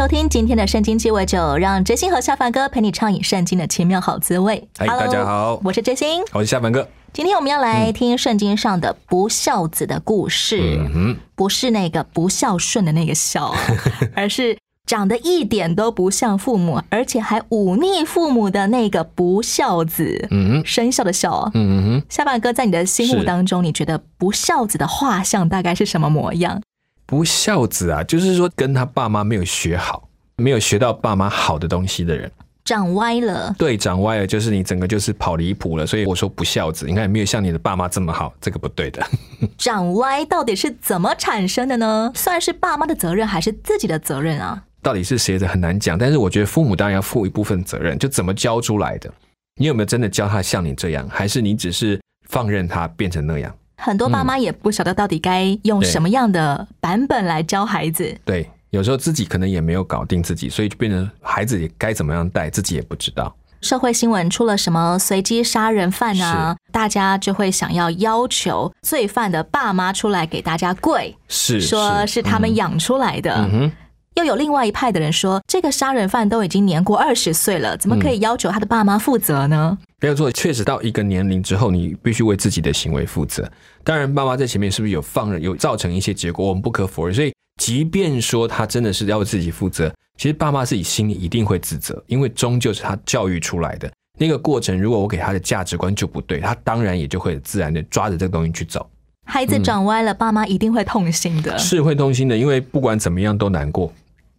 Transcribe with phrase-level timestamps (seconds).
[0.00, 4.66] 收听今天的圣经鸡尾酒，让真心和下凡哥陪你畅饮圣经的奇妙好滋味。
[4.78, 6.22] 嗨 Hello，大家好我是真心。
[6.32, 6.88] 我是下凡哥。
[7.12, 13.60] 今天我们要来听圣经上的不孝子的故事，嗯不是那个不孝顺的那个孝啊，
[14.16, 20.26] 而是长得一点都不像父母，而且还忤逆父母的那个不孝子。
[20.30, 21.50] 嗯哼，生肖的孝啊。
[21.52, 26.62] 嗯哼，下半哥，在你的心目是当中，你觉得不孝子的画像大概是什么模样？
[27.10, 32.30] 不孝子啊，就是说跟他爸妈没有学好，没有学到爸妈好的东西的人。
[32.64, 35.84] 长歪了，对，长歪了，就是你整个就是跑离谱了。
[35.84, 39.04] 所以我说不孝子，你看没有像你的爸妈这么好，这个不对的。
[39.58, 42.12] 长歪到底是怎么产生的呢？
[42.14, 44.62] 算是爸妈的责任还是自己的责任啊？
[44.80, 49.12] 到底是谁的很难讲，但是我觉得父母当然要负一部分责任，就怎么教出来的。
[49.56, 53.52] 你有没有真的教他像你这样，还是你只是放任他变成那样？
[53.80, 58.14] 很多爸妈也不晓得到底该用什么样的版本来教孩子。
[58.24, 63.34] 对，有时候自己可能也没有搞定自己，所以就变成孩子也该怎么样带，自己也不知道。
[63.62, 73.34] 社会新闻出了什么随机杀人犯啊，大家就会想要要求罪犯的爸妈出来给大家跪，是，说是他们养出来的。
[73.34, 73.72] 嗯哼，
[74.20, 79.76] 又有另外一派的人说，这个杀人犯都已经年过二十岁了，怎么可以要求他的爸妈负责呢？
[80.02, 83.50] 没有错，确实到一个年龄之后，你必须为自己的行为负责。
[83.82, 87.14] 当然，爸妈在前面是不是有放任，有造成一些结果，我们不可否认。
[87.14, 87.32] 所以，
[87.62, 94.78] 即便说他真的是要为自己负责，其实爸妈自己心里一定会自责，因为终究是他教育出来的那个过程。
[94.78, 98.86] 如果我给他的价值观就不对，他当然也就会自然的抓着这个东西去走，
[99.26, 101.58] 孩子长歪了，爸妈一定会痛心的。
[101.58, 103.92] 是会痛心的，因为不管怎么样都难过。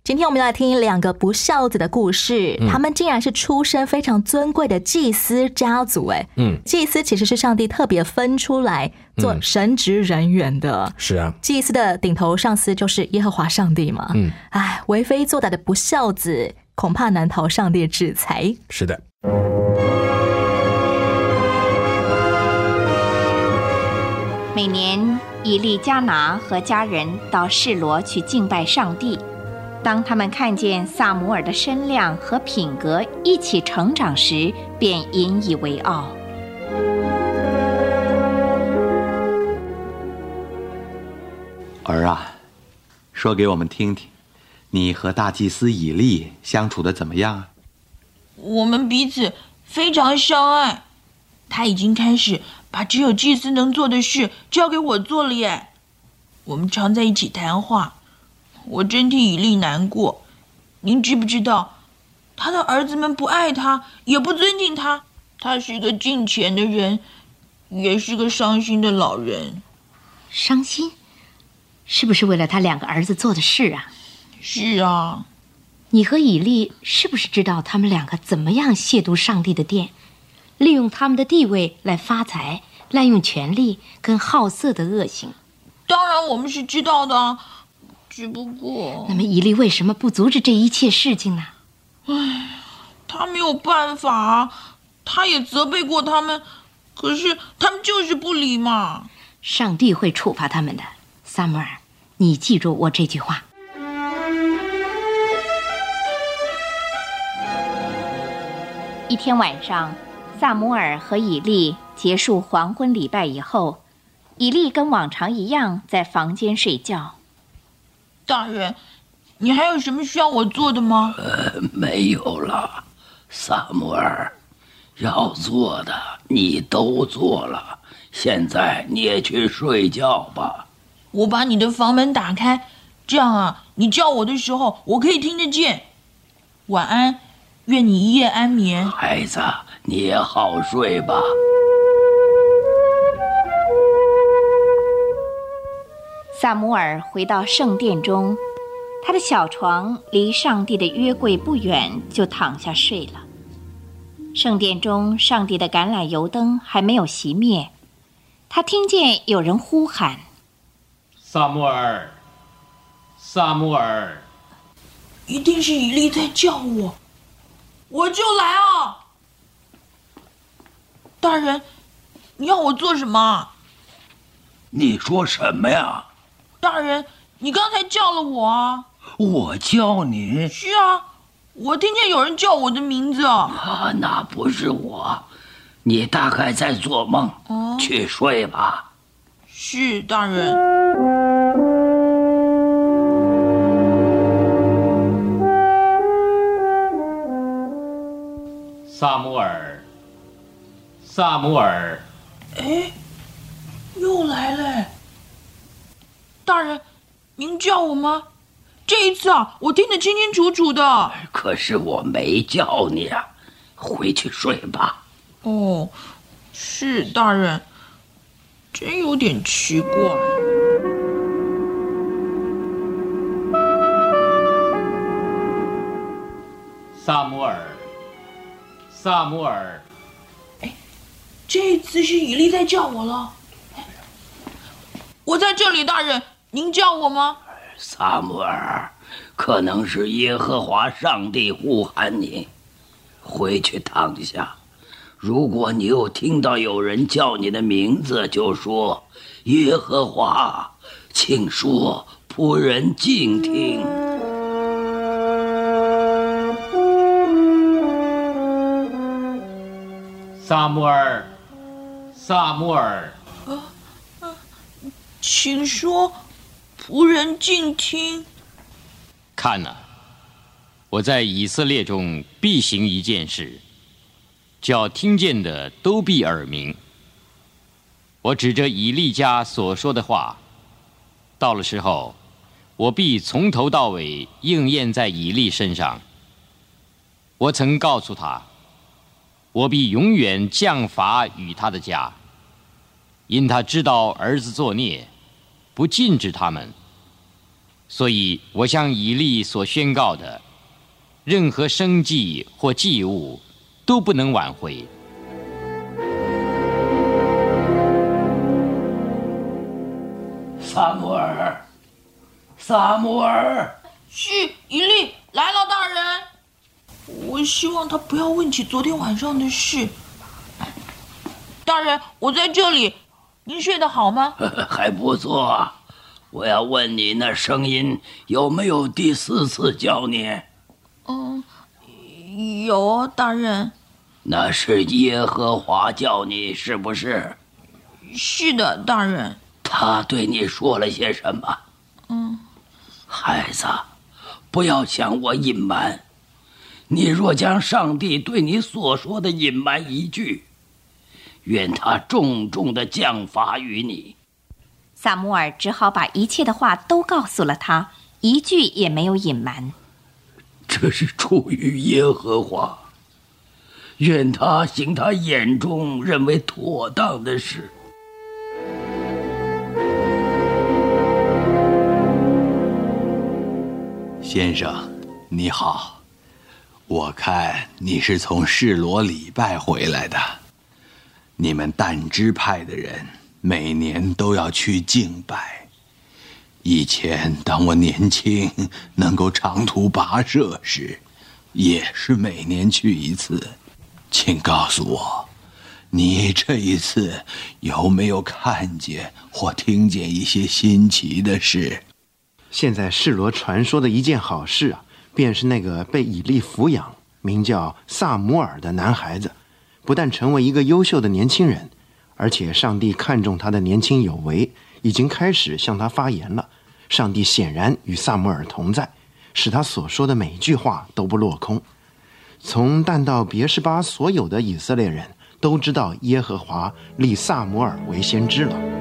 [0.04, 6.08] 今天我们来听两个不孝子的故事，他们竟然是出身非常尊贵的祭司家族。
[6.08, 10.92] 哎，嗯，祭司其实是上帝特别分出来做神职人员的。
[10.98, 14.10] 是啊，祭司的顶头上司就是耶和华上帝嘛。
[14.16, 18.56] 嗯，哎，为非作歹的不孝子，恐怕难逃上帝制裁。
[18.72, 19.00] 是的，
[24.56, 29.20] 每年，以利加拿和家人到示罗去敬拜上帝。
[29.84, 36.08] 当他们看见萨姆尔的身量和品格一起成长时，便引以为傲。
[41.84, 42.34] 儿啊，
[43.12, 44.08] 说给我们听听，
[44.70, 47.50] 你和大祭司以利相处的怎么样啊？
[48.36, 49.34] 我们彼此
[49.66, 50.84] 非常相爱，
[51.50, 52.40] 他已经开始
[52.70, 55.70] 把只有祭司能做的事交给我做了耶。
[56.44, 57.96] 我们常在一起谈话，
[58.66, 60.22] 我真替以利难过。
[60.82, 61.78] 您知不知道，
[62.36, 65.04] 他的儿子们不爱他，也不尊敬他。
[65.40, 67.00] 他是个敬钱的人，
[67.70, 69.62] 也是个伤心的老人。
[70.30, 70.92] 伤心，
[71.86, 73.92] 是不是为了他两个儿子做的事啊？
[74.40, 75.26] 是啊，
[75.92, 79.90] 你和以利是不是知道他们两个怎么样亵渎上帝的殿，
[80.58, 85.34] 利用他们的地位来发财，滥用权力跟好色的恶行？
[85.86, 87.40] 当然我们是知道的啊，
[88.12, 91.44] 只不过那么伊利为什么不阻止这一切事情呢？
[92.08, 92.60] 唉
[93.08, 94.54] 他没有办法啊，
[95.06, 96.42] 他也责备过他们，
[96.94, 99.10] 可是他们就是不理嘛。
[99.42, 100.84] 上帝会处罚他们的，
[101.24, 101.66] 萨姆尔，
[102.18, 103.46] 你记住我这句话。
[109.08, 109.96] 一天晚上，
[110.38, 113.82] 萨姆尔和以利结束黄昏礼拜以后，
[114.36, 117.16] 以利跟往常一样在房间睡觉。
[118.32, 118.74] 大人，
[119.40, 121.14] 你还有什么需要我做的吗？
[121.18, 122.86] 呃没有了，
[123.30, 124.32] 萨摩尔，
[125.00, 125.94] 要做的
[126.30, 127.78] 你都做了，
[128.14, 130.66] 现在你也去睡觉吧。
[131.12, 132.70] 我把你的房门打开，
[133.06, 135.84] 这样啊，你叫我的时候我可以听得见。
[136.68, 137.20] 晚安，
[137.66, 138.90] 愿你一夜安眠。
[138.90, 139.42] 孩子，
[139.84, 141.16] 你也好睡吧。
[146.42, 148.36] 萨姆尔回到圣殿中，
[149.06, 153.22] 他的小床离上帝的约柜不远，就躺下睡了。
[154.34, 157.70] 圣殿中，上帝的橄榄油灯还没有熄灭，
[158.50, 160.20] 他听见有人呼喊
[161.16, 162.10] ：“萨姆尔，
[163.20, 164.20] 萨姆尔！”
[165.28, 166.96] 一定是以利在叫我，
[167.90, 169.06] 我就来啊！
[171.20, 171.62] 大人，
[172.38, 173.48] 你要我做什么？
[174.72, 176.06] 你说什么呀？
[176.62, 177.04] 大人，
[177.40, 178.86] 你刚才叫了我啊！
[179.18, 180.48] 我叫你？
[180.48, 181.04] 是啊，
[181.54, 183.52] 我听见有人叫我的名字啊！
[183.58, 185.24] 啊，那不是我，
[185.82, 187.32] 你大概在做梦。
[187.48, 188.92] 哦，去睡吧。
[189.48, 190.56] 是大人。
[198.86, 199.84] 萨姆尔，
[201.04, 202.00] 萨姆尔，
[202.56, 202.92] 哎，
[203.96, 204.86] 又来了！
[206.52, 206.82] 大人，
[207.38, 208.24] 您叫我吗？
[208.86, 211.10] 这一次啊，我听得清清楚楚的。
[211.32, 213.26] 可是我没叫你啊，
[213.74, 215.02] 回去睡吧。
[215.44, 215.88] 哦，
[216.52, 217.62] 是大人，
[218.74, 219.92] 真有点奇怪。
[227.02, 227.66] 萨姆尔，
[228.90, 229.82] 萨姆尔，
[230.60, 230.76] 哎，
[231.48, 233.36] 这次是以利在叫我了。
[235.24, 236.22] 我在这里，大人，
[236.54, 237.38] 您叫我吗？
[237.78, 238.92] 萨姆尔，
[239.38, 242.50] 可能是耶和华上帝呼喊你，
[243.22, 244.56] 回去躺下。
[245.18, 249.02] 如果你又听到有人叫你的名字，就说
[249.46, 250.72] 耶和华，
[251.14, 253.82] 请说，仆人静听。
[260.44, 261.26] 萨姆尔，
[262.14, 263.14] 萨姆尔，
[263.48, 263.64] 啊
[264.20, 264.36] 啊，
[265.22, 266.12] 请说，
[266.84, 268.26] 仆人静听。
[269.36, 269.76] 看呐、
[270.90, 273.62] 我在以色列中必行一件事，
[274.60, 276.76] 叫听见的都必耳鸣。
[278.24, 280.36] 我指着以利家所说的话，
[281.38, 282.16] 到了时候，
[282.76, 286.02] 我必从头到尾应验在以利身上。
[287.38, 288.42] 我曾告诉他，
[289.52, 292.12] 我必永远降罚与他的家，
[293.28, 295.08] 因他知道儿子作孽，
[295.74, 296.74] 不禁止他们。
[297.88, 300.42] 所以我向以利所宣告的，
[301.24, 303.40] 任何生计或祭物，
[303.86, 304.88] 都不能挽回。
[310.62, 311.66] 萨摩尔，
[312.58, 313.70] 萨摩尔，
[314.10, 314.30] 是
[314.70, 315.98] 以利来了，大人。
[317.28, 319.86] 我希望他不要问起昨天晚上的事。
[321.66, 322.94] 大人，我在这里，
[323.52, 324.34] 您睡得好吗？
[324.70, 325.70] 还不错。
[326.30, 330.40] 我要问你，那声音有没有第四次叫你？
[331.06, 331.44] 嗯，
[332.66, 333.74] 有啊，大人。
[334.24, 337.36] 那是耶和华叫你，是不是？
[338.16, 339.36] 是的，大人。
[339.62, 341.58] 他对你说了些什么？
[342.08, 342.40] 嗯，
[343.06, 343.68] 孩子，
[344.50, 346.00] 不要向我隐瞒。
[346.88, 350.46] 你若将上帝对你所说的隐瞒一句，
[351.44, 354.16] 愿他重重的降罚于你。
[354.96, 357.90] 萨姆尔只好把一切的话都告诉了他，
[358.20, 359.74] 一句也没有隐瞒。
[360.68, 362.78] 这是出于耶和华，
[363.98, 367.70] 愿他行他眼中认为妥当的事。
[374.22, 374.90] 先生，
[375.28, 376.00] 你好，
[376.88, 380.18] 我看你是从示罗礼拜回来的。
[381.44, 383.04] 你们但支派的人
[383.42, 385.68] 每年都要去敬拜。
[386.62, 388.48] 以前当我年轻，
[388.94, 391.00] 能够长途跋涉时，
[391.54, 393.42] 也是每年去一次。
[394.12, 395.28] 请告诉我，
[395.90, 397.20] 你这一次
[397.62, 401.82] 有没有看见或听见一些新奇的事？
[402.52, 404.84] 现在世罗传说的一件好事啊，
[405.16, 409.32] 便是那个被以利抚养、名叫萨姆尔的男孩子，
[409.92, 411.70] 不但成为一个优秀的年轻人，
[412.16, 414.50] 而且上帝看重他的年轻有为，
[414.84, 416.48] 已经开始向他发言了。
[416.88, 418.90] 上帝显然与萨姆尔同在，
[419.34, 421.62] 使他所说的每一句话都不落空。
[422.40, 425.06] 从但到别是巴，所有的以色列人
[425.42, 428.81] 都知道耶和华立萨姆尔为先知了。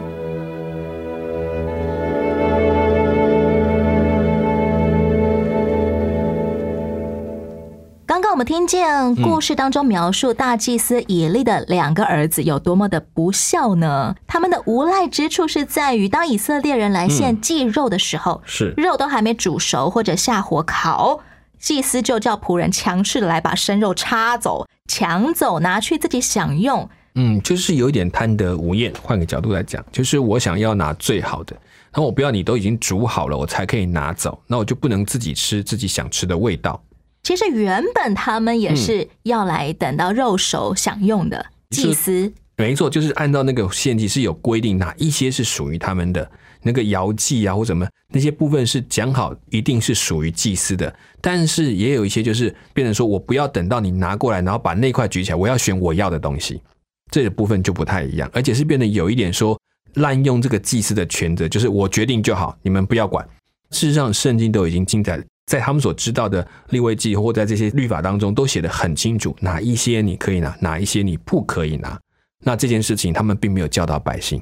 [8.41, 14.17] 们听见故事当中描述大祭司以利的两个儿子有多么的不孝呢？
[14.27, 21.21] 他们的无赖之处是在于，当以色列人来献祭肉的时候，是肉都还没煮熟或者下火烤，
[21.59, 26.89] 祭司就叫仆人强势的来把生肉插走、抢走，拿去自己享用。
[27.17, 28.91] 嗯，就是有一点贪得无厌。
[29.03, 31.55] 换个角度来讲，就是我想要拿最好的，
[31.95, 36.83] 那我不要你都已经煮好了，我才可以拿走，那我就不能自己吃自己想吃的味道。
[37.31, 41.47] 其实原本他们也是要来等到肉熟享用的。
[41.71, 46.29] 祭司没错，就是按照那个献祭是有规定，哪一些是属于他们的
[46.61, 50.93] 那个摇祭啊，或什么那些部分是讲好一定是属于祭司的。
[51.21, 56.61] 但是也有一些就是变成说我不要等到你拿过来，然后把那块举起来，我要选我要的东西，
[57.13, 59.57] 这个部分就不太一样，而且是变得有一点说
[59.95, 63.25] 滥用这个祭司的权责，就是我决定就好，你们不要管。
[63.71, 65.25] 事实上，圣经都已经记载。
[65.51, 71.99] 在他们所知道的立位记或在这些律法当中，都写得很清楚，哪一些你可以拿，哪一些你不可以拿。
[72.45, 74.41] 那这件事情，他们并没有教导百姓。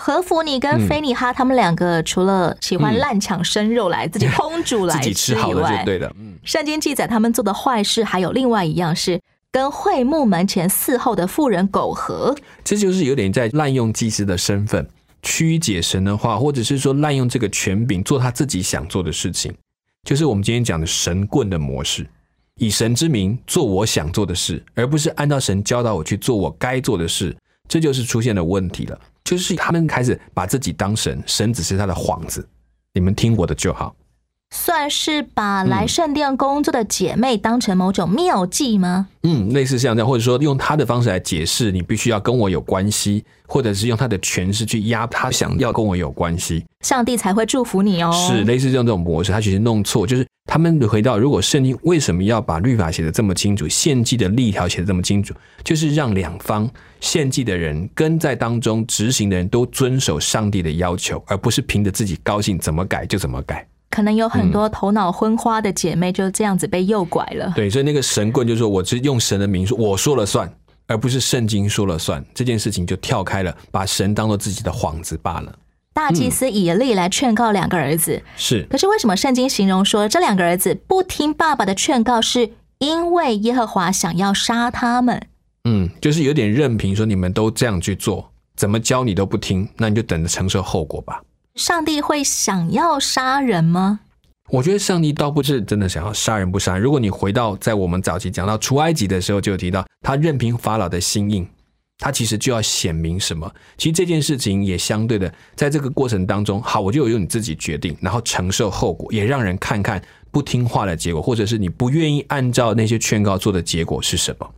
[0.00, 6.14] 何弗尼跟菲尼哈他们两个，除了喜欢滥抢生肉来自己烹煮来吃以外， 对的。
[6.44, 12.36] 圣经记载他们做的坏事，还有另外一样是跟会幕门前伺候的妇人苟合。
[12.62, 14.88] 这就是有点在滥用祭司的身份，
[15.20, 19.52] 曲解神的话，或者是说滥用这个权柄，做他自己想做的事情。
[20.08, 22.08] 就是我们今天讲的神棍的模式，
[22.54, 27.36] 以神之名做我想做的事，而不是按照神教导我去做我该做的事，
[27.68, 28.98] 这就是出现了问题了。
[29.22, 32.48] 就是他们开始把自己当神，神只是他的幌子，
[32.94, 33.94] 你们听我的就好。
[34.50, 39.08] 算是把来圣殿工作的姐妹当成某种妙计吗？
[39.22, 48.10] 嗯，类似像这样，或者说用他的方式来解释，你必须要跟我有关系，或者是用他的权势去压他想要跟我有关系，上帝才会祝福你哦。
[48.12, 56.68] 是类似这样这种模式，他其实弄错，就是他们回到如果圣经为什么要把律法写的这么清楚，献祭的例条写的这么清楚，就是让两方
[57.00, 63.66] 献祭的人跟在当中执行的人都遵守上帝的要求，而不是凭着自己高兴怎么改就怎么改。
[63.90, 67.52] 可能有很多头脑昏花的姐妹就这样子被诱拐了。
[67.56, 70.52] 对，所以那个神棍就说：“我只用神的名说，我说了算，
[70.86, 75.52] 而不是圣经说了算。”这件事情就跳开了，把神当做自己的幌子罢了。
[75.94, 78.62] 大祭司以利来劝告两个儿子，是。
[78.70, 85.20] 可是为什么圣经形容说这两个儿子不听爸爸的劝告，是因为耶和华想要杀他们？
[85.64, 91.20] 嗯，就是有点任凭，说你们都这样去做，怎么教你都不听，那你就等着承受后果吧。
[91.58, 93.98] 上帝会想要杀人吗？
[94.50, 96.78] 我觉得上帝倒不是真的想要杀人不杀。
[96.78, 101.44] 如果你回到在我们早期讲到出埃及的时候，就有提到他任凭法老的心意，
[101.98, 103.52] 他其实就要显明什么。
[103.76, 110.00] 其实这件事情也相对的，在这个过程当中，好，我就由你自己决定，然后承受后果，也让人看看
[110.30, 114.48] 不听话的结果，或者是你不愿意按照那些劝告做的结果是什么。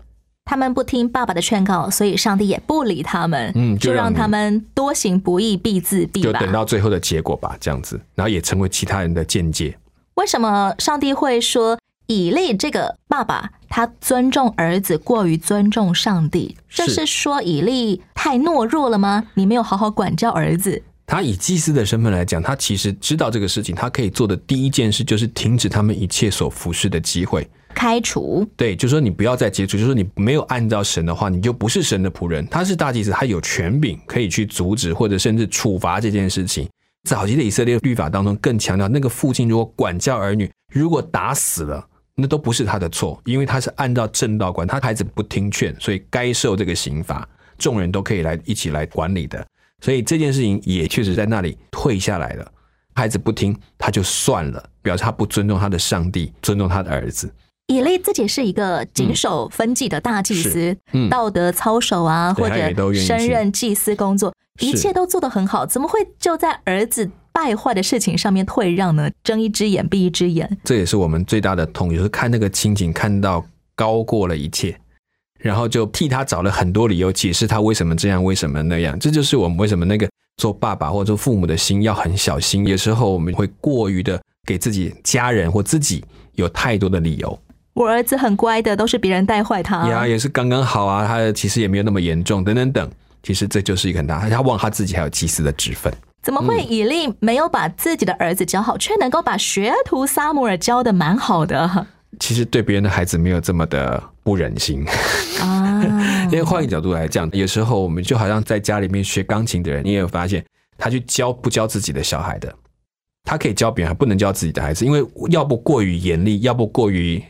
[0.45, 9.79] 他们不听爸爸的劝告，所以上帝也不理他们，嗯，就让他们多行不义必自毙就等到最后的结果吧，这样子，然后也成为其他人的见解。
[10.15, 16.57] 为什么上帝会说以利这个爸爸他尊重儿子过于尊重上帝？
[16.69, 19.29] 这是说以利太懦弱了吗？
[19.35, 20.83] 你没有好好管教儿子？
[21.07, 27.49] 他以祭司的身份来讲，他其实知道这个事情，他可以做的第一件事就是停止他们一切所服侍的机会。
[27.75, 32.47] 开除对，就说你不要再接触，就是说你没有按照神的话，你就不是神的仆人。
[32.49, 36.69] 他是大祭司，他有权柄可以去阻止或者甚至处罚这件事情。
[37.09, 49.43] 早期的以色列律法当中更强调，那个父亲如果管教儿女，如果打死了，那都不是他的错，因为他是按照正道管，他孩子不听劝，所以该受这个刑罚，众人都可以来一起来管理的。
[49.81, 52.53] 所以这件事情也确实在那里退下来了。
[52.95, 57.33] 孩子不听，他就算了，表示他不尊重他的上帝，尊重他的儿子。
[57.71, 60.77] 以利自己是一个谨守分祭的大祭司，
[61.09, 69.09] 道德操守啊，或者升任祭司工作，一切都做得很好，怎么会就在儿子败坏的事情上面退让呢？
[69.23, 73.47] 睁一只眼闭一只眼，这也是我们最大的痛，就是看那个情景，看到
[73.77, 74.77] 高过了一切，
[75.39, 78.99] 然后就替他找了很多理由解释他为什么这样，为什么那样。
[78.99, 87.39] 这就是我们为什么那个做爸爸或者做父母的心要很小心，有时候我们会过于的给自己家人或自己有太多的理由。
[87.73, 89.89] 我儿子很乖的，都是别人带坏他。
[89.89, 92.91] 呀，也是刚刚好啊，他其实也没有那么严重，等等等。
[93.23, 95.93] 其实这就是一个很大，他忘他自己还有祭司的职分。
[96.23, 101.87] 怎么会以利没有把自己的儿子教好，却能够把学徒撒母耳教的蛮好的？
[102.19, 104.85] 其实对别人的孩子没有这么的不忍心
[105.41, 105.83] 啊。
[106.31, 110.45] 因为换一个角度来讲，有时候我们就好像在家里面学钢琴的人，你也有发现，
[110.77, 112.53] 他去教不教自己的小孩的，
[113.25, 117.23] 他可以教别人，不能教自己的孩子，因为要不过于严厉，要不过于。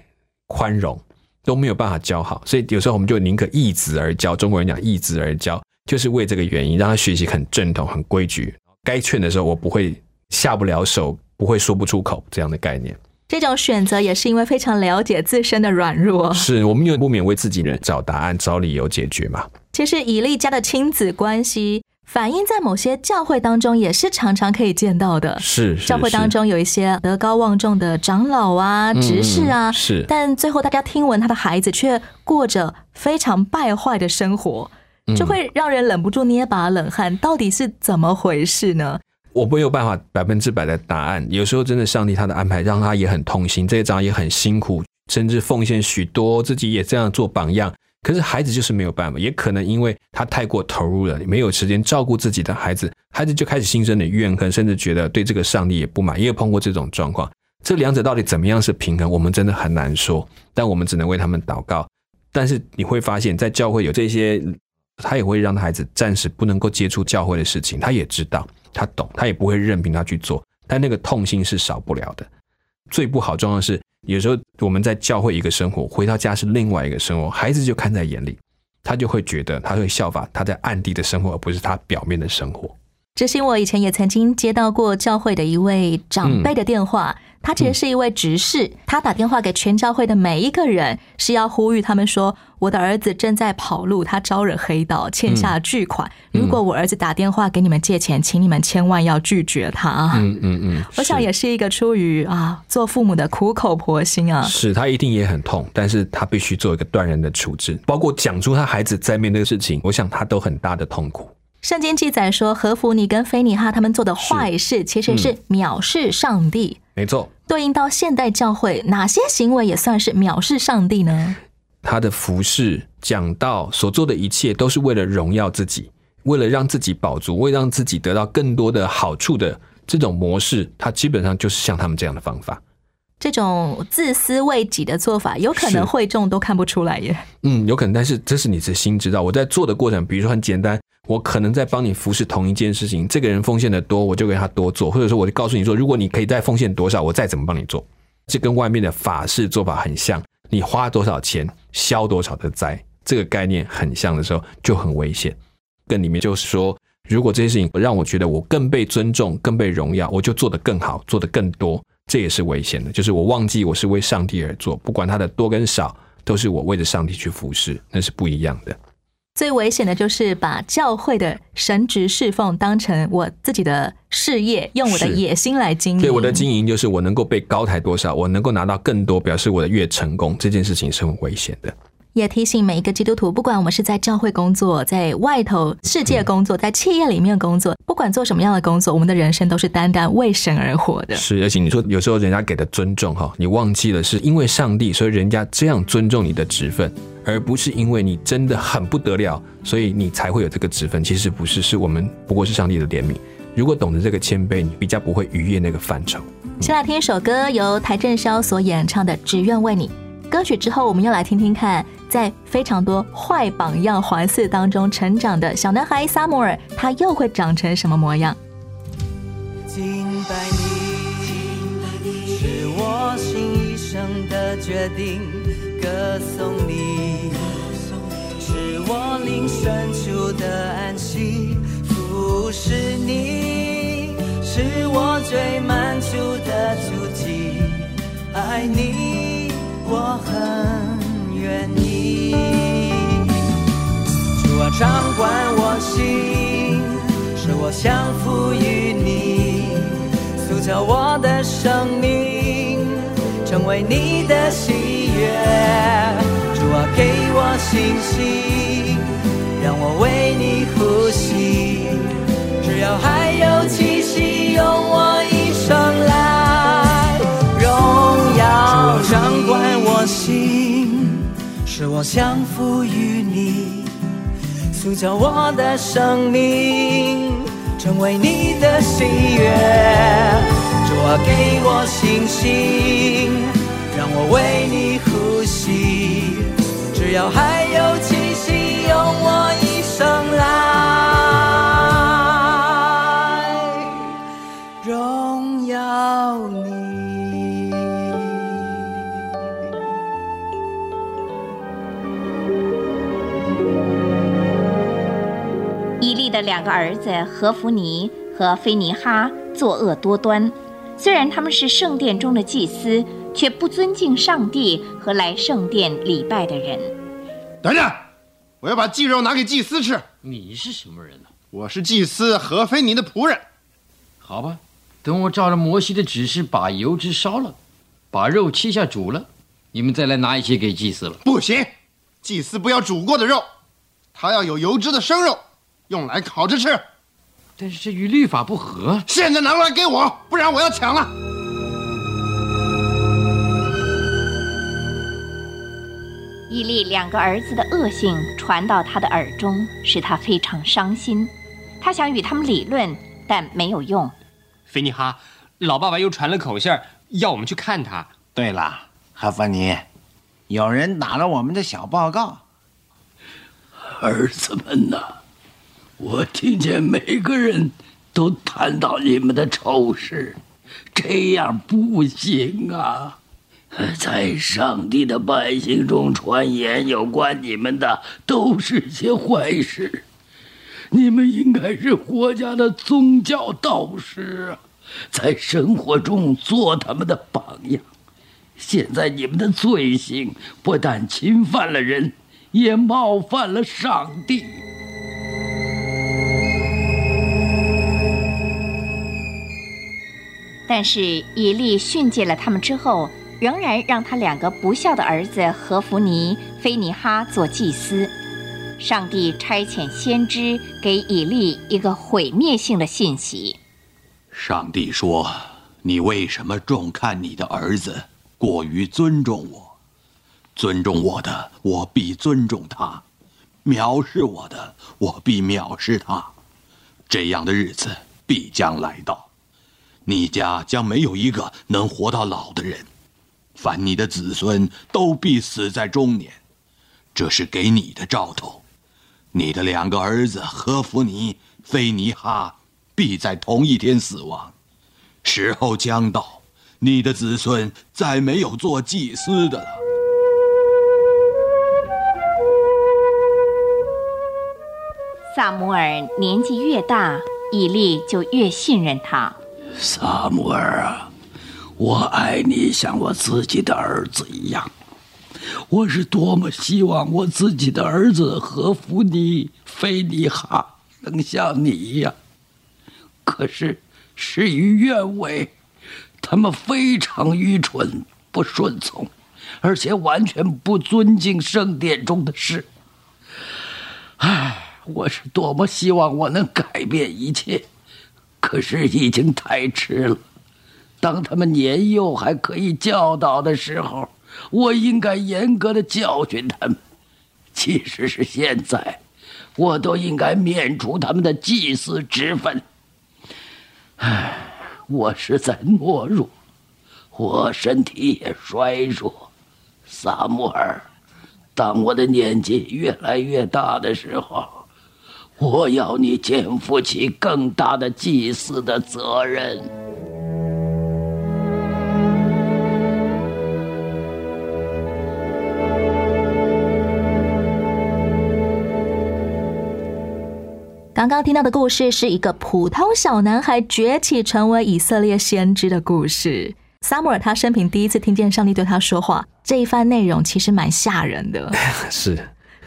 [0.50, 1.00] 宽容
[1.44, 4.34] 都没有办法教好，所以有时候我们就宁可易子而教。
[4.34, 8.52] 中国人讲易子而教，就是为这个原因，让他学习很正统、很规矩。
[8.82, 9.94] 该劝的时候，我不会
[10.30, 12.96] 下不了手，不会说不出口这样的概念。
[13.28, 16.32] 这这种选择也是因为非常了解自身的软弱。
[16.34, 19.46] 是我们又不免为自己人找答案、找理由解决嘛？
[19.72, 21.82] 其实以利家的亲子关系。
[22.12, 25.38] 反映在某些教会当中，也是常常可以见到的。
[25.38, 30.04] 是教会当中有一些德高望重的长老啊、执事啊，是。
[30.08, 34.68] 但最后大家听闻他的孩子却过着非常败坏的生活，
[35.16, 37.16] 就会让人忍不住捏把冷汗。
[37.18, 38.98] 到底是怎么回事呢？
[39.32, 41.24] 我没有办法百分之百的答案。
[41.30, 47.72] 有时候真的，上帝他的安排让他也很痛心，这些长也很辛苦，甚至奉献许多，自己也这样做榜样。
[48.02, 56.18] 可是孩子就是没有办法，也可能因为他太过投入了，没有时间照顾自己的孩子，孩子就开始心生的怨恨，甚至觉得对这个上帝也不满。
[56.18, 57.30] 也有碰过这种状况，
[57.62, 60.26] 这两者到底怎么样是平衡，我们真的很难说。
[60.54, 61.86] 但我们只能为他们祷告。
[62.32, 64.42] 但是你会发现在教会有这些，
[64.96, 70.42] 他也会让孩子暂时不能够接触教会的事情，他也知道，他懂，他也不会任凭他去做。
[70.66, 72.26] 但那个痛心是少不了的。
[72.90, 73.78] 最不好状况是。
[74.06, 78.38] 有时候我们在教会一个生活，回到家是另外一个生活，孩子就看在眼里，
[78.82, 82.74] 他就会觉得他会效法他在暗地的生活，而不是他表面的生活。
[83.14, 87.16] 执行，我以前也曾经接到过教会的一位长辈的电话。
[87.42, 96.10] 他其实是一位执事，他打电话给全教会的每一个人，是要呼吁他们说：“我的儿子正在跑路，他招惹黑道，欠下巨款。
[96.32, 104.42] 如果我儿子打电话给你们借钱，请你们千万要拒绝他。”嗯嗯嗯，我想也是一个出于啊做父母的苦口婆心啊。
[104.42, 111.30] 是他一定也很痛，但是他必须做一个断然的处置，包括讲出他孩子在面对的事情，我想他都很大的痛苦。
[111.62, 116.78] 圣经记载说，何弗尼跟菲尼哈他们做的坏事，其实是藐视上帝。
[116.94, 121.36] 没错，对应到现代教会，哪些行为也算是藐视上帝呢？
[121.82, 125.90] 他的服饰、讲到所做的一切，都是为了荣耀自己，
[126.22, 132.60] 为了让自己保足，为让自己得到更多的好处的这种模式，它基本上就是像他们这样的方法。
[133.18, 137.14] 这种自私为己的做法，有可能会众都看不出来耶。
[137.42, 139.20] 嗯，有可能，但是这是你的心知道。
[139.20, 140.80] 我在做的过程，比如说很简单。
[141.10, 147.84] 我可能在帮你服侍同一件事情，这个人奉献的多，我就给他多做，或者说我就告诉你说，如果你可以再奉献多少，我再怎么帮你做。
[148.28, 155.36] 这跟外面的法事做法很像，你花多少钱消多少的灾，这个概念很像的时候就很危险。
[155.88, 162.92] 跟里面就是说，如果这些事情让我觉得我更被尊重、更被荣耀，我就做得更好，做得更多，这也是危险的。
[162.92, 165.92] 就是我忘记我是为上帝而做，不管它的多跟少，
[166.24, 168.78] 都是我为着上帝去服侍，那是不一样的。
[169.40, 176.02] 最危险的就是把教会的神职侍奉当成我自己的事业，用我的野心来经营。
[176.02, 181.74] 对我的经营就是我能够被高抬多少，我能够拿到更多，表示我的越成功，这件事情是很危险的。
[182.12, 191.14] 也提醒每一个基督徒，不管我们是在教会工作，在外头世界工作，在企业里面工作，不管做什么样的工作，我们的人生都是单单为神而活的。
[191.14, 196.92] 是，而且你说有时候人家给的尊重哈，你忘记了是因为上帝，所以人家这样尊重你的职分，
[197.24, 201.04] 而不是因为你真的很不得了，所以你才会有这个职分。
[201.04, 203.14] 其实不是，是我们不过是上帝的怜悯。
[203.54, 206.20] 如果懂得这个谦卑，你比较不会逾越那个范畴。
[206.60, 209.88] 先来听一首歌，由邰正宵所演唱的《只愿为你》。
[210.30, 218.34] 歌曲之后，我们又来听听看，在非常多坏榜样环伺当中成长的小男孩萨摩尔，他又会长成什么模样？
[219.66, 220.34] 敬拜
[222.02, 225.18] 你，是我心一生的决定；
[225.82, 227.32] 歌颂你，
[228.38, 232.72] 是我灵深处的安息；服侍
[233.04, 236.16] 你，是我最满足
[236.46, 237.60] 的足迹；
[238.32, 239.29] 爱你。
[239.92, 240.30] 我很
[241.34, 242.30] 愿意，
[244.40, 246.80] 主啊，掌管我心，
[247.36, 249.64] 使我降服于你，
[250.46, 252.78] 塑造我的生命，
[253.44, 255.28] 成为你的喜悦。
[256.54, 258.96] 主啊，给我信心，
[259.64, 260.78] 让我为你呼
[261.10, 261.88] 吸，
[262.62, 265.68] 只要还有气息，用我一生
[266.06, 266.19] 来
[270.06, 271.08] 心，
[271.66, 273.84] 是我降服于你，
[274.72, 277.32] 塑造我的生命，
[277.78, 279.50] 成为你的喜悦。
[280.88, 283.30] 主啊，给我信心，
[283.96, 286.34] 让我为你呼吸。
[286.92, 288.52] 只要还有气息，
[288.88, 289.28] 用我
[289.62, 289.64] 一
[306.30, 310.50] 的两个儿子何弗尼和菲尼哈作恶多端，
[310.96, 316.78] 虽然他们是圣殿中的祭司，却不尊敬上帝和来圣殿礼拜的人。
[317.60, 317.92] 等等，
[318.60, 320.00] 我要把祭肉拿给祭司吃。
[320.20, 321.28] 你是什么人呢？
[321.50, 323.38] 我是祭司何菲尼的仆人。
[324.18, 324.58] 好吧，
[325.02, 327.54] 等我照着摩西的指示把油脂烧了，
[328.10, 329.26] 把肉切下煮了，
[329.72, 331.16] 你们再来拿一些给祭司了。
[331.24, 331.66] 不行，
[332.22, 333.42] 祭司不要煮过的肉，
[334.14, 335.36] 他要有油脂的生肉，
[335.90, 336.80] 用来烤着吃。
[337.56, 339.02] 但是这与律法不合。
[339.06, 341.06] 现在拿来给我，不然我要抢了。
[346.48, 351.28] 伊利两个儿子的恶性传到他的耳中，使他非常伤心。
[351.80, 352.96] 他想与他们理论，
[353.28, 354.10] 但没有用。
[354.64, 355.18] 菲尼哈，
[355.58, 358.06] 老爸爸又传了口信儿，要我们去看他。
[358.32, 359.76] 对了，哈弗尼，
[360.46, 362.38] 有人打了我们的小报告。
[364.00, 365.19] 儿子们呐，
[366.02, 367.70] 我听见每个人
[368.14, 370.34] 都谈到你们的丑事，
[370.94, 373.18] 这样不行啊！
[373.98, 380.04] 在上帝的百姓中传言有关你们的，都是些坏事。
[380.88, 384.56] 你们应该是国家的宗教导师，
[385.10, 387.82] 在生活中做他们的榜样。
[388.56, 392.14] 现在你们的罪行不但侵犯了人，
[392.52, 394.46] 也冒犯了上帝。
[400.70, 401.02] 但是
[401.34, 403.10] 以利训诫了他们之后。
[403.40, 408.06] 仍然让他两个不孝的儿子何弗尼、菲尼哈做祭司。
[408.78, 413.56] 上帝差遣先知给以利一个毁灭性的信息。
[414.30, 415.26] 上帝说
[415.80, 417.98] ：“你为什么重看你的儿子，
[418.36, 419.74] 过于尊重我？
[420.54, 423.02] 尊重我的，我必尊重他；
[423.64, 426.22] 藐视我的，我必藐视他。
[427.08, 427.88] 这样的日子
[428.26, 429.29] 必将来到，
[430.10, 432.84] 你家将没有一个能活到老的人。”
[433.54, 436.32] 凡你的子孙都必死在中年，
[437.14, 438.62] 这是给你的兆头。
[439.32, 442.56] 你的两个儿子何弗尼、菲尼哈
[442.94, 444.52] 必在同一天死亡。
[445.22, 446.40] 时候将到，
[446.78, 449.66] 你的子孙再没有做祭司的了。
[455.36, 457.20] 萨姆尔年纪越大，
[457.52, 459.36] 以利就越信任他。
[459.82, 461.10] 萨姆尔啊！
[461.78, 464.70] 我爱你像我自己的儿子一样，
[465.70, 472.14] 我是多么希望我自己的儿子和弗尼、菲尼哈能像你一样，
[473.24, 473.80] 可是
[474.14, 475.54] 事与愿违，
[476.20, 479.08] 他们非常愚蠢、不顺从，
[479.62, 482.66] 而且完全不尊敬圣殿中的事。
[484.18, 487.64] 唉，我是多么希望我能改变一切，
[488.50, 490.18] 可是已经太迟了。
[490.98, 494.08] 当他们年幼还可以教导的时候，
[494.50, 496.74] 我应该严格的教训他们；
[497.52, 498.98] 即使是现在，
[499.54, 502.60] 我都应该免除他们的祭祀之分。
[503.98, 504.36] 唉，
[504.88, 506.28] 我是在懦弱，
[507.12, 509.30] 我身体也衰弱。
[509.86, 510.82] 萨穆尔，
[511.54, 514.59] 当我的年纪越来越大的时候，
[515.40, 519.58] 我要你肩负起更大的祭祀的责任。
[530.92, 536.54] 刚刚听到的故事是一个普通小男孩崛起成为以色列先知的故事。
[536.82, 541.50] 萨姆尔他生平第一次听见上帝对他说话，这一番内容其实蛮吓人的。
[541.88, 542.18] 是，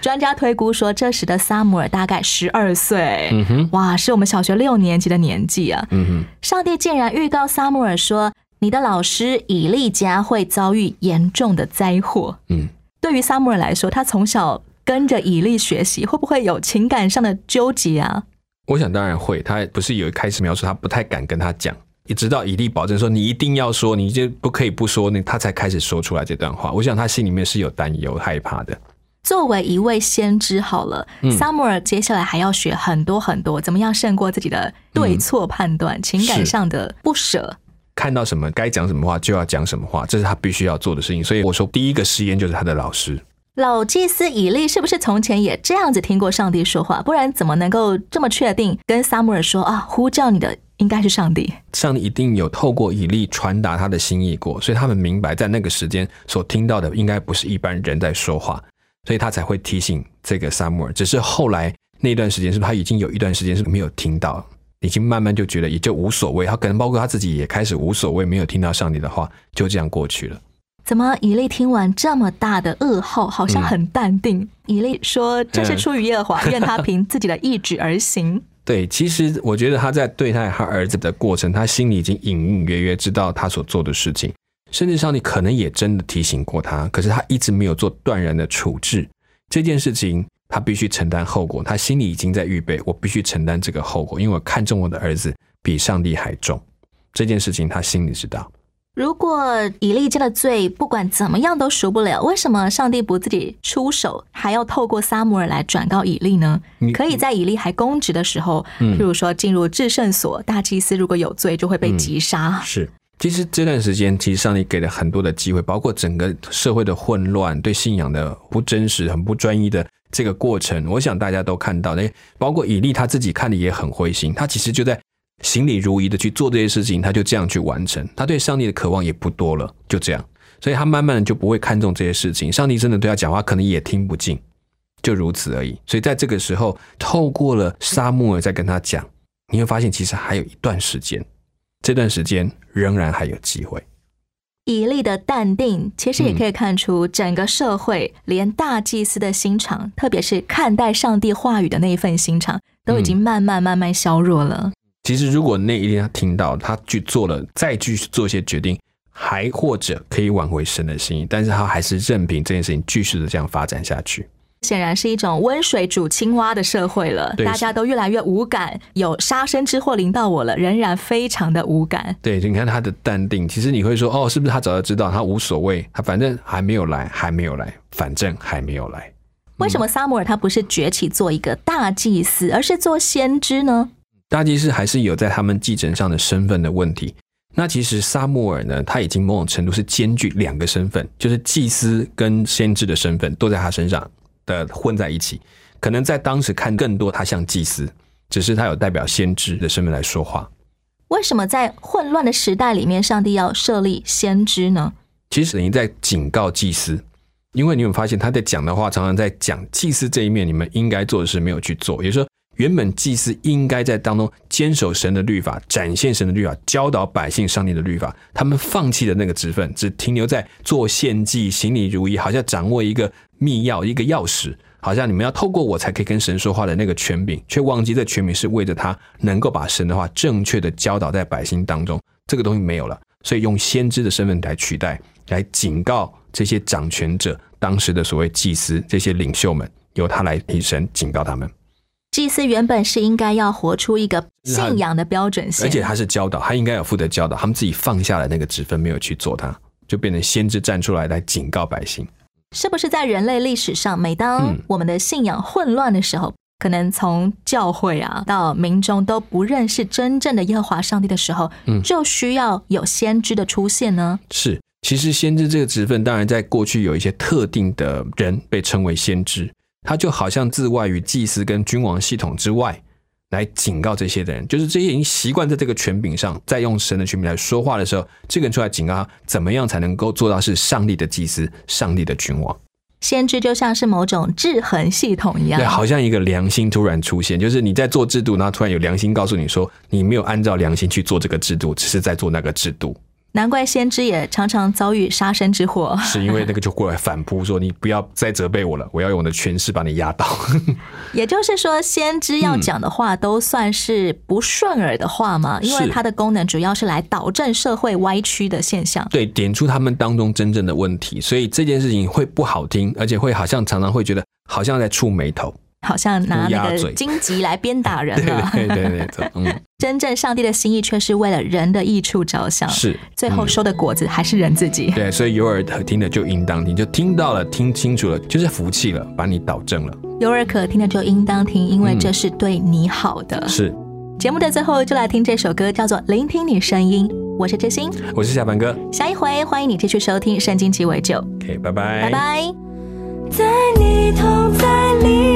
[0.04, 3.30] 专家推估说，这时的萨姆尔大概十二岁。
[3.32, 5.88] 嗯哼，哇，是我们小学六年级的年纪啊。
[5.92, 12.38] 嗯哼，上帝竟然预告萨姆尔说，你的老师以利家会遭遇严重的灾祸。
[12.50, 12.68] 嗯，
[13.00, 14.62] 对于萨姆尔来说，他从小。
[14.86, 18.24] 跟着以利学习，会不会有情感上的纠结啊？
[18.68, 19.42] 我想当然会。
[19.42, 21.74] 他不是有一开始描述他不太敢跟他讲，
[22.06, 26.70] 一直到以利保证说你一定要说，你就不可以不说，那他才开始说出来这段话。
[26.74, 28.78] 我想他心里面是有担忧、害怕的。
[29.24, 31.08] 作为一位先知，好了，
[31.38, 37.58] 萨姆尔接下来还要学很多很多，怎么样胜过自己的对错判断、情感上的不舍。
[37.96, 41.24] 看到什么该讲什么话就要讲什么话，这是他必须要做的事情。
[41.24, 43.20] 所以我说，第一个试验就是他的老师。
[43.56, 47.02] 老祭司以利是不是从前也这样子听过上帝说话？
[47.04, 49.86] 不然怎么能够这么确定跟撒母耳说啊？
[49.88, 51.54] 呼叫你的应该是上帝。
[51.72, 58.60] 上帝一定有透过以利传达他的心意过，所以他们明白在那个时间所听到的应该不是一般人在说话，
[59.08, 60.94] 所以他才会提醒这个撒母耳。
[60.94, 64.46] 只是后来那段时间，是不是他已经有一段时间是没有听到，
[64.82, 66.46] 已经慢慢就觉得也就无所谓。
[66.46, 70.40] 他可能包括他自己也开始无所谓，没有听到上帝的话，就这样过去了。
[70.86, 74.50] 怎么以利听完这么大的噩耗，好像很淡定？
[74.66, 78.42] 以利说：“这是出于耶和华，愿他凭自己的意志而行。
[78.66, 84.34] ”对，其实我觉得他在对待他儿子的过程，他心里已经隐隐约约知道他所做的事情，
[84.74, 89.08] 甚至上帝可能也真的提醒过他，可是他一直没有做断然的处置
[89.50, 91.64] 这件事情，他必须承担后果。
[91.64, 95.32] 他心里已经在预备，我必须承担这个后果，因为我看中我的儿子
[95.62, 96.60] 比上帝还重。
[97.14, 98.52] 这件事情他心里知道。
[98.96, 99.48] 如果
[99.80, 106.60] 以利家的罪不管怎么样都赎不了，为什么上帝不自己出手，还要透过撒母耳来转告以利呢？
[106.94, 112.60] 可以在以利还公职的时候，譬如说进入至圣所，大祭司如果有罪就会被击杀。
[112.64, 112.88] 是，
[113.24, 121.96] 其实这段时间，其实上帝给了很多的机会，包括整个社会的混乱、对信仰的不真实、很不专一的这个过程，我想大家都看到。
[121.96, 125.00] 那包括以利他自己看的也很灰心，他其实就在。
[125.42, 128.06] 行礼如仪的去做这些事情，他就这样去完成。
[128.14, 130.26] 他对上帝的渴望也不多了，就这样，
[130.60, 132.52] 所以他慢慢的就不会看重这些事情。
[132.52, 134.38] 上帝真的对他讲话，可能也听不进，
[135.02, 135.80] 就如此而已。
[135.86, 139.06] 所以在这个时候，透过了沙漠尔在跟他讲，
[139.54, 141.26] 你会发现其实还有一段时间，
[141.84, 143.84] 这段时间仍然还有机会。
[144.66, 154.72] 以利的淡定，其实也可以看出整个社会，连大祭司的心肠，特别是看待上帝话语的那一份心肠，都已经慢慢慢慢削弱了。
[155.04, 158.80] 其实，如果那一天他听到他去做了，再继续做一些决定，
[159.12, 164.26] 还或者可以挽回神的心意，但是他还是任凭这件事情继续的这样发展下去。
[164.64, 172.16] 显然是一种温水煮青蛙的社会了，大家都越来越无感，有杀身之祸临到我了，仍然非常的无感。
[172.22, 175.12] 对，你看他的淡定，其实你会说，哦，是不是他早就知道？
[175.12, 179.12] 他无所谓，他反正还没有来，还没有来，反正还没有来。
[179.58, 183.90] 为什么撒母耳他不是崛起做一个大祭司，而是做先知呢？
[184.30, 187.14] 大祭司还是有在他们继承上的身份的问题。
[187.56, 194.10] 那其实萨穆尔呢，他已经某种程度是兼具两个身份，就是祭司跟先知的身份都在他身上
[194.46, 195.40] 的混在一起。
[195.80, 197.92] 可能在当时看更多他像祭司，
[198.30, 200.50] 只是他有代表先知的身份来说话。
[201.10, 204.94] 为什么在混乱的时代里面，上帝要设立先知呢？
[205.30, 207.04] 其实等于在警告祭司，
[207.54, 212.33] 因为你有发现他在讲的话，常常在讲祭司这一面，你们应该做的事没有去做，也就是说。
[212.56, 218.16] 原本祭司应该在当中坚守神的律法，展现神的律法，教导百姓上帝的律法。
[218.34, 232.00] 他们放弃的那个职分，只停留在做献祭、行礼如仪，好像掌握一个密钥、一个钥匙，好像你们要透过我才可以跟神说话的那个权柄，却忘记这权柄是为着他能够把神的话正确的教导在百姓当中。
[232.28, 241.50] 这个东西没有了，所以用先知的身份来取代，来警告这些掌权者，当时的所谓祭司这些领袖们，由他来提神警告他们。
[242.14, 247.36] 祭司原本是应该要活出一个信仰的标准性，而且他是教导，他应该有负责教导。
[247.36, 249.52] 他们自己放下了那个职分，没有去做，他
[249.88, 252.08] 就变成先知站出来来警告百姓。
[252.56, 261.50] 是不是在人类历史上，每当我们的信仰混乱的时候，可能从教会啊到民众都不认识真正的耶和华上帝的时候，
[261.84, 264.20] 就需要有先知的出现呢？
[264.30, 269.52] 是，其实先知这个职分，当然在过去有一些特定的人被称为先知。
[269.84, 272.82] 他就好像自外于祭司跟君王系统之外，
[273.32, 282.56] 来警告这些的人，就是这些已经习惯在这个权柄上，在用神的权柄来说话的时候，这个人出来警告他，怎么样才能够做到是上帝的祭司、上帝的君王？
[283.02, 292.96] 先知就像是某种制衡系统一样，对，好像一个良心突然出现，就是你在做制度，然后突然有良心告诉你说，你没有按照良心去做这个制度，只是在做那个制度。
[293.36, 300.26] 难怪先知也常常遭遇杀身之祸，是因为那个就过来反扑说：“你不要再责备我了，我要用我的权势把你压倒。
[301.14, 315.52] ”也就是说，先知要讲的话都算是不顺耳的话嘛，因为它的功能主要是来导正社会歪曲的现象，对，点出他们当中真正的问题，所以这件事情会不好听，而且会好像常常会觉得好像在触眉头。
[315.84, 319.46] 好像拿那个荆棘来鞭打人了， 对对对，嗯，
[319.78, 324.90] 真正上帝的心意却是为了人的益处着想，是最后收的果子还是人自己。
[324.92, 329.94] 对，所以有耳可听的就应当听，就听到了，听清楚了，就是福气了，把你导正了。
[330.20, 333.48] 有耳可听的就应当听，因为这是对你好的。
[333.48, 333.74] 是。
[334.20, 337.08] 节目的最后就来听这首歌，叫做《聆听你声音》。
[337.38, 338.74] 我是知心，我是小凡哥。
[338.92, 341.16] 下一回欢迎你继续收听《圣经鸡尾酒》。
[341.44, 342.54] OK，拜拜，拜拜。
[343.32, 343.44] 在
[343.78, 345.33] 你同在里。